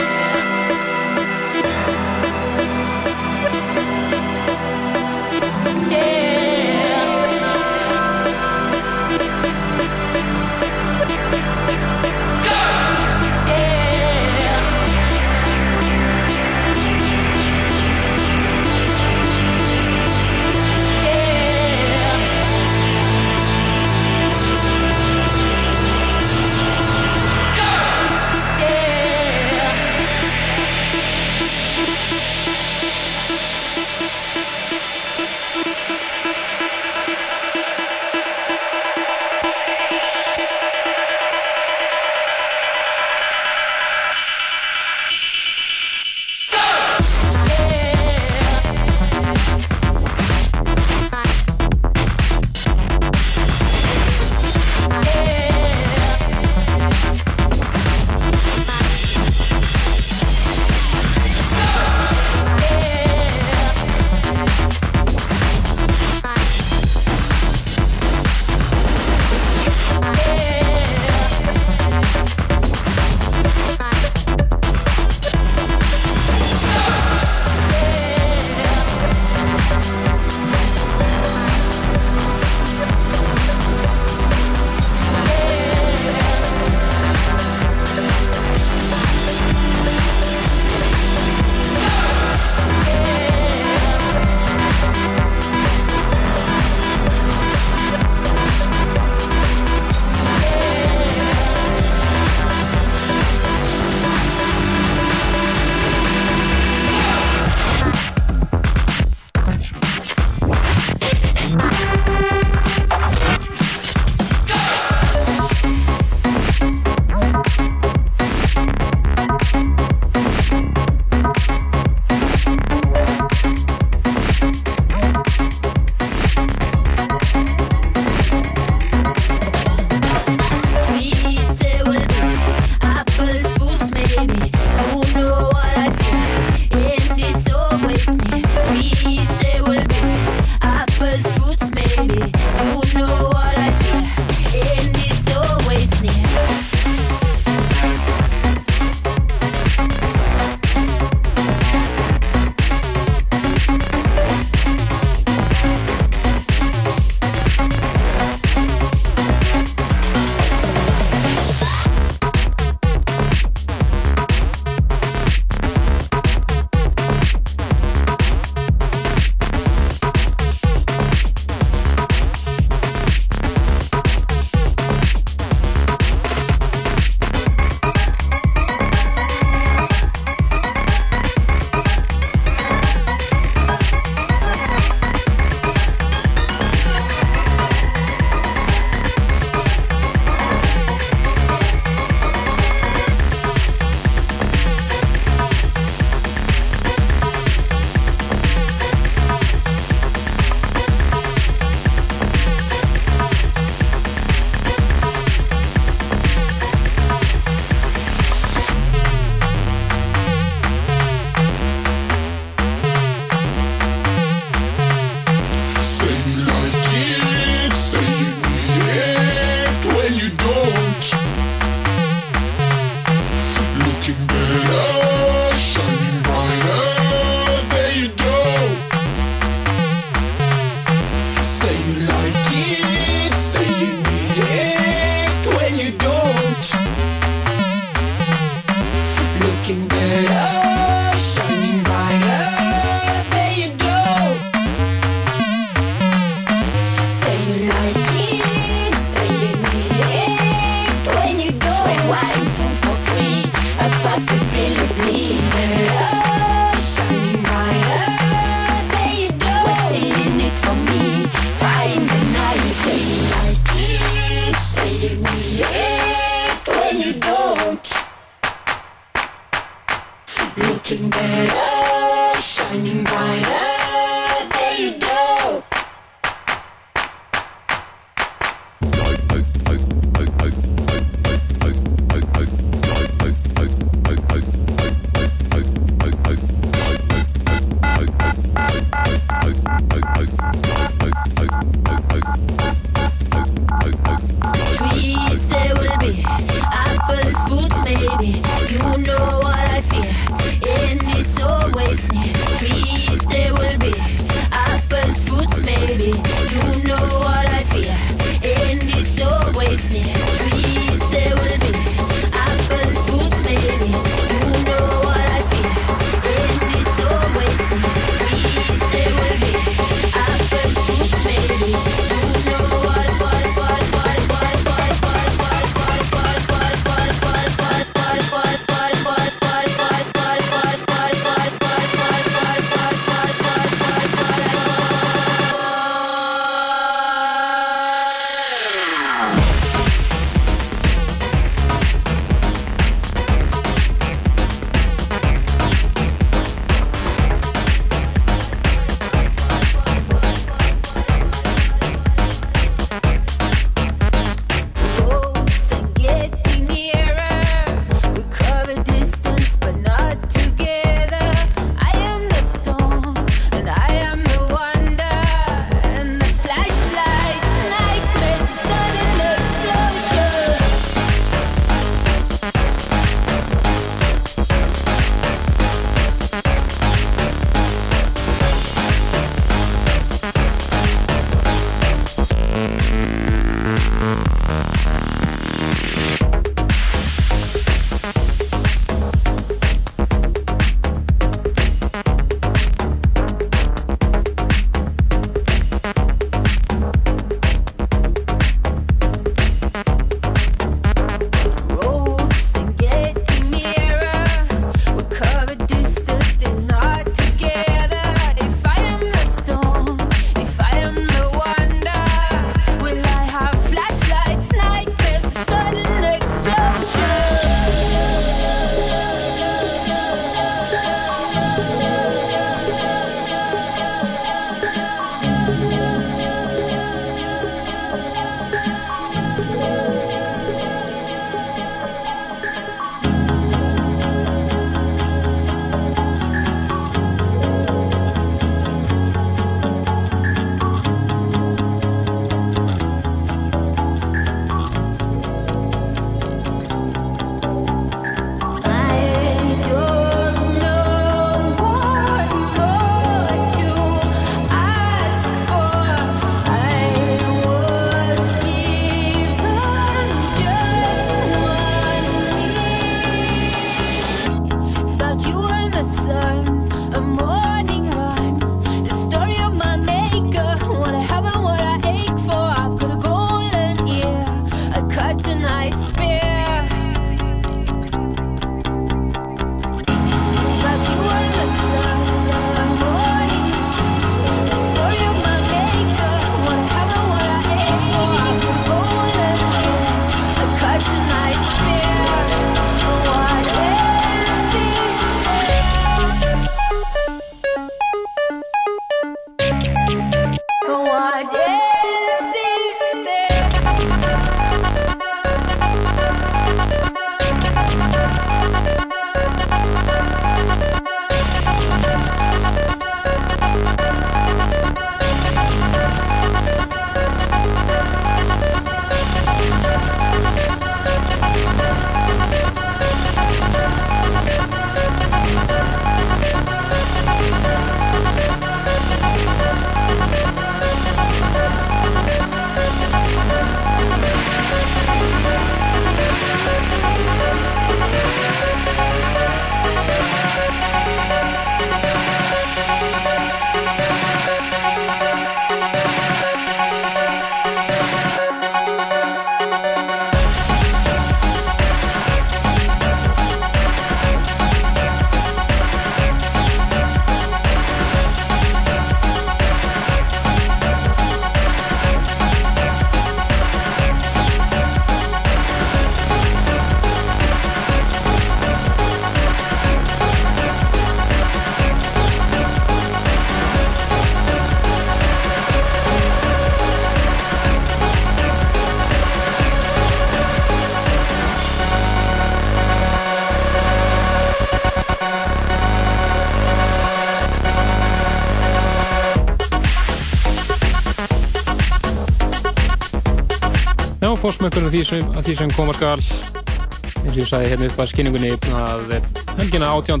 [594.24, 596.00] Fórsmökkurinn því sem, sem koma skal.
[596.00, 598.94] Eins og ég sagði hérna upp að skynningunni að
[599.36, 600.00] helgina 18.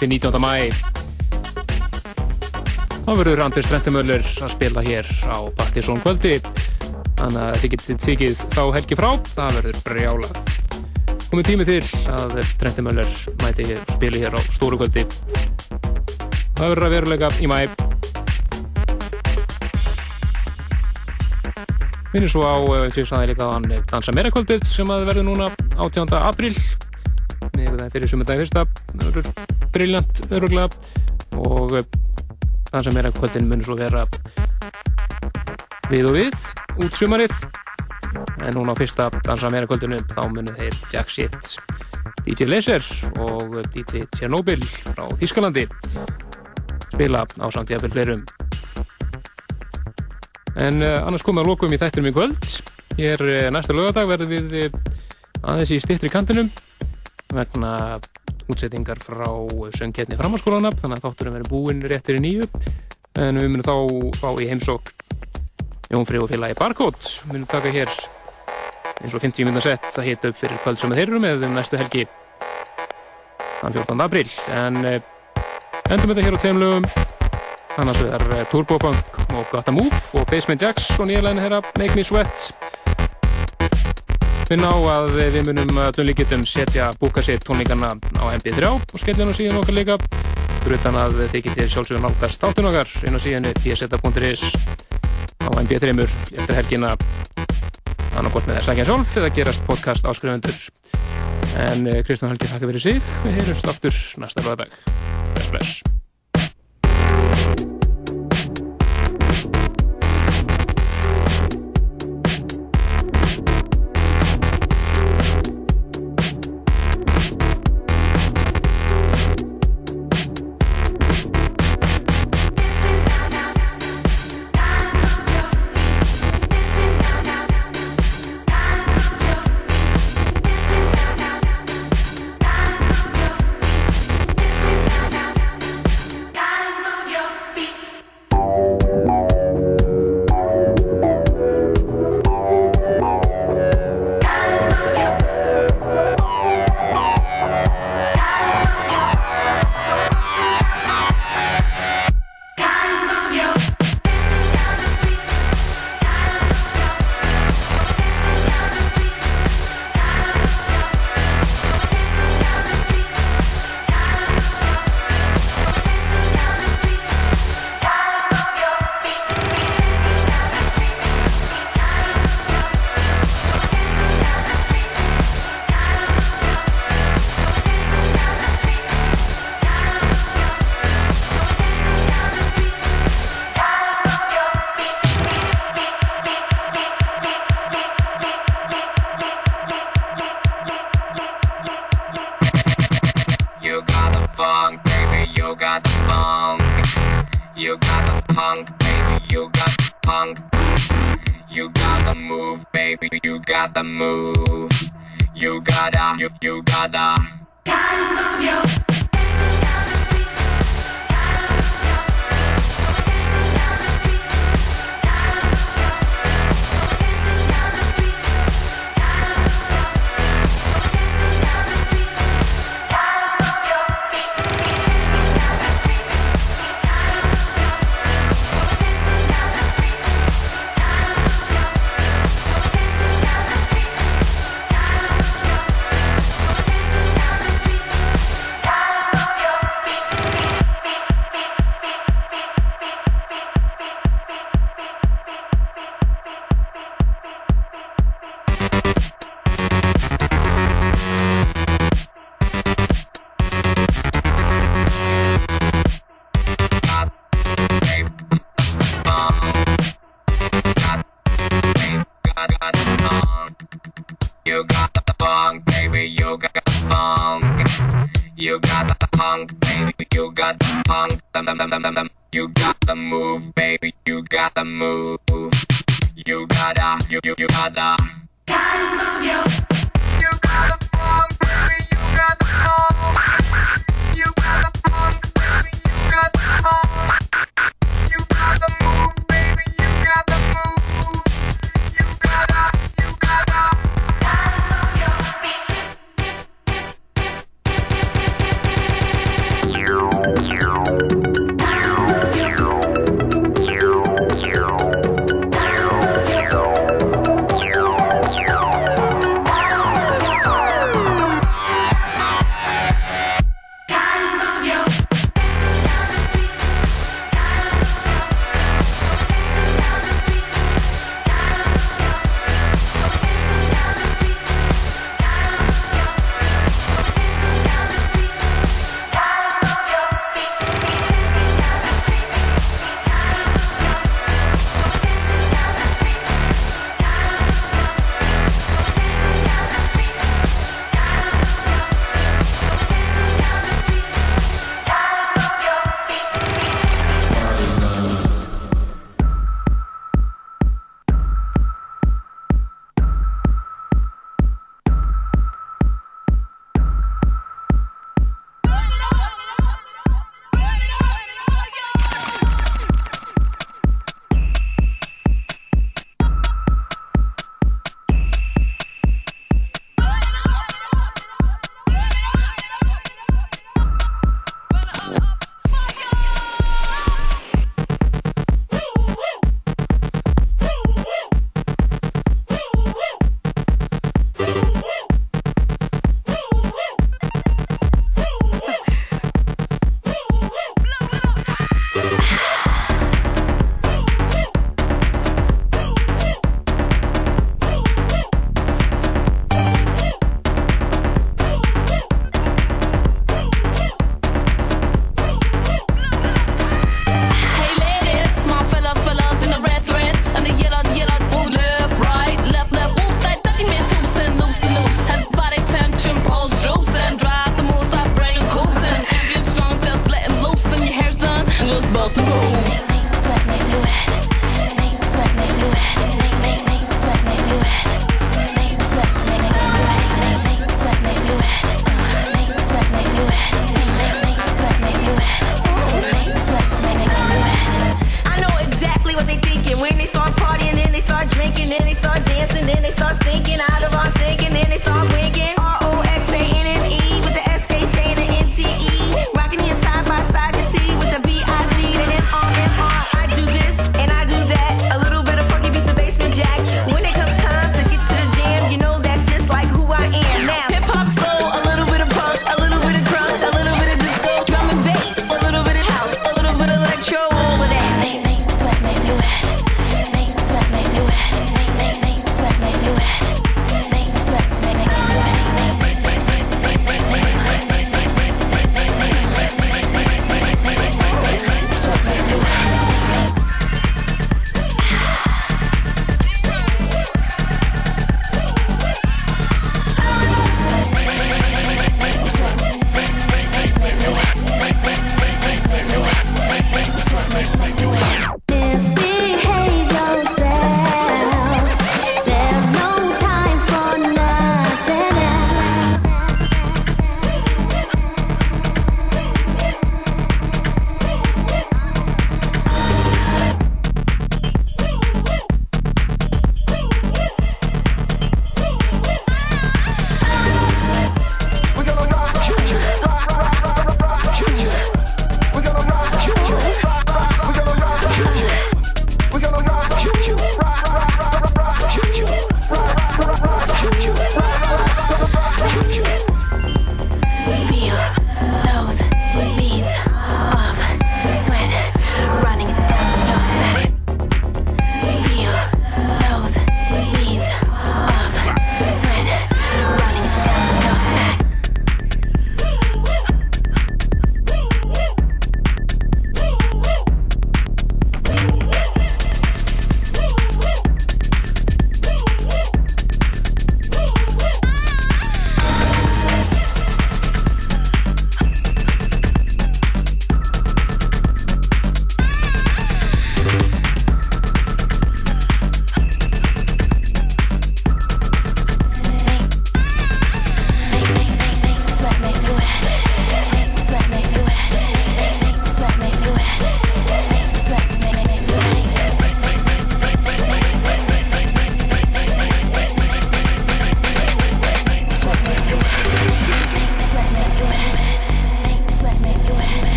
[0.00, 0.40] til 19.
[0.40, 0.70] mæ
[3.04, 6.38] þá verður Andri Strentumöller að spila hér á Partisón kvöldi
[7.18, 9.10] þannig að þið getið þykið þá helgi frá.
[9.34, 10.40] Það verður brjálað.
[11.26, 11.82] Komið tími til
[12.14, 15.04] að Strentumöller mæti spili hér á stóru kvöldi.
[16.56, 17.79] Það verður að veruleika í mæ
[22.10, 25.06] Minnum svo á, eh, og ég sagði líka á hann, Dansa meira kvöldið sem að
[25.06, 25.46] verður núna
[25.78, 26.10] 18.
[26.18, 26.56] apríl.
[27.54, 28.64] Með það fyrir sumundagi fyrsta
[29.70, 30.68] briljant öruglega
[31.38, 31.84] og eh,
[32.72, 34.06] Dansa meira kvöldin munur svo vera
[35.90, 36.34] við og við
[36.82, 37.36] út sumarið.
[38.42, 41.60] En núna á fyrsta Dansa meira kvöldinu þá munur þeir Jack Shit
[42.26, 42.82] DJ Laser
[43.22, 45.68] og DJ Chernobyl frá Þískalandi
[46.90, 48.24] spila á samt jafnvel fleirum
[50.60, 52.48] En uh, annars komum við að lokum í þættinum í kvöld.
[52.98, 54.80] Hér uh, næsta lögadag verðum við uh,
[55.40, 56.50] aðeins í stittri kantinum
[57.32, 57.98] vegna
[58.50, 59.28] útsettingar frá
[59.76, 62.48] söngkettni framhalskólana þannig að þátturum verður búinn rétt fyrir nýju
[63.20, 64.90] en við munum þá fá í heimsók
[65.90, 67.92] Jón Frey og félagi Barcode við munum taka hér
[69.00, 71.56] eins og 50 minna sett að hita upp fyrir kvöld sem þeir eru með um
[71.56, 72.08] næstu helgi
[73.62, 74.04] þann 14.
[74.08, 77.19] apríl en endum þetta hér á tveim lögum
[77.80, 81.96] annars vegar uh, Turbopunk og Gotta Move og Basement Jacks og nýja læni þeirra Make
[81.96, 82.50] Me Sweat.
[84.50, 85.78] Við ná að við munum
[86.18, 89.98] getum setja búka sér tónleikarna á MP3 og skellinu síðan okkar líka.
[90.64, 94.42] Brutan að þið getið sjálfsögur nálgast áttun okkar inn á síðan pseta.is
[95.40, 96.96] á MP3 eftir helgina.
[98.18, 100.58] Annarkort með þess að ekki sjálf eða gerast podcast áskrifundur
[101.60, 103.00] en Kristján Helgi þakka fyrir sig.
[103.24, 104.74] Við heyrumst aftur næsta lögadag
[105.34, 105.99] bless bless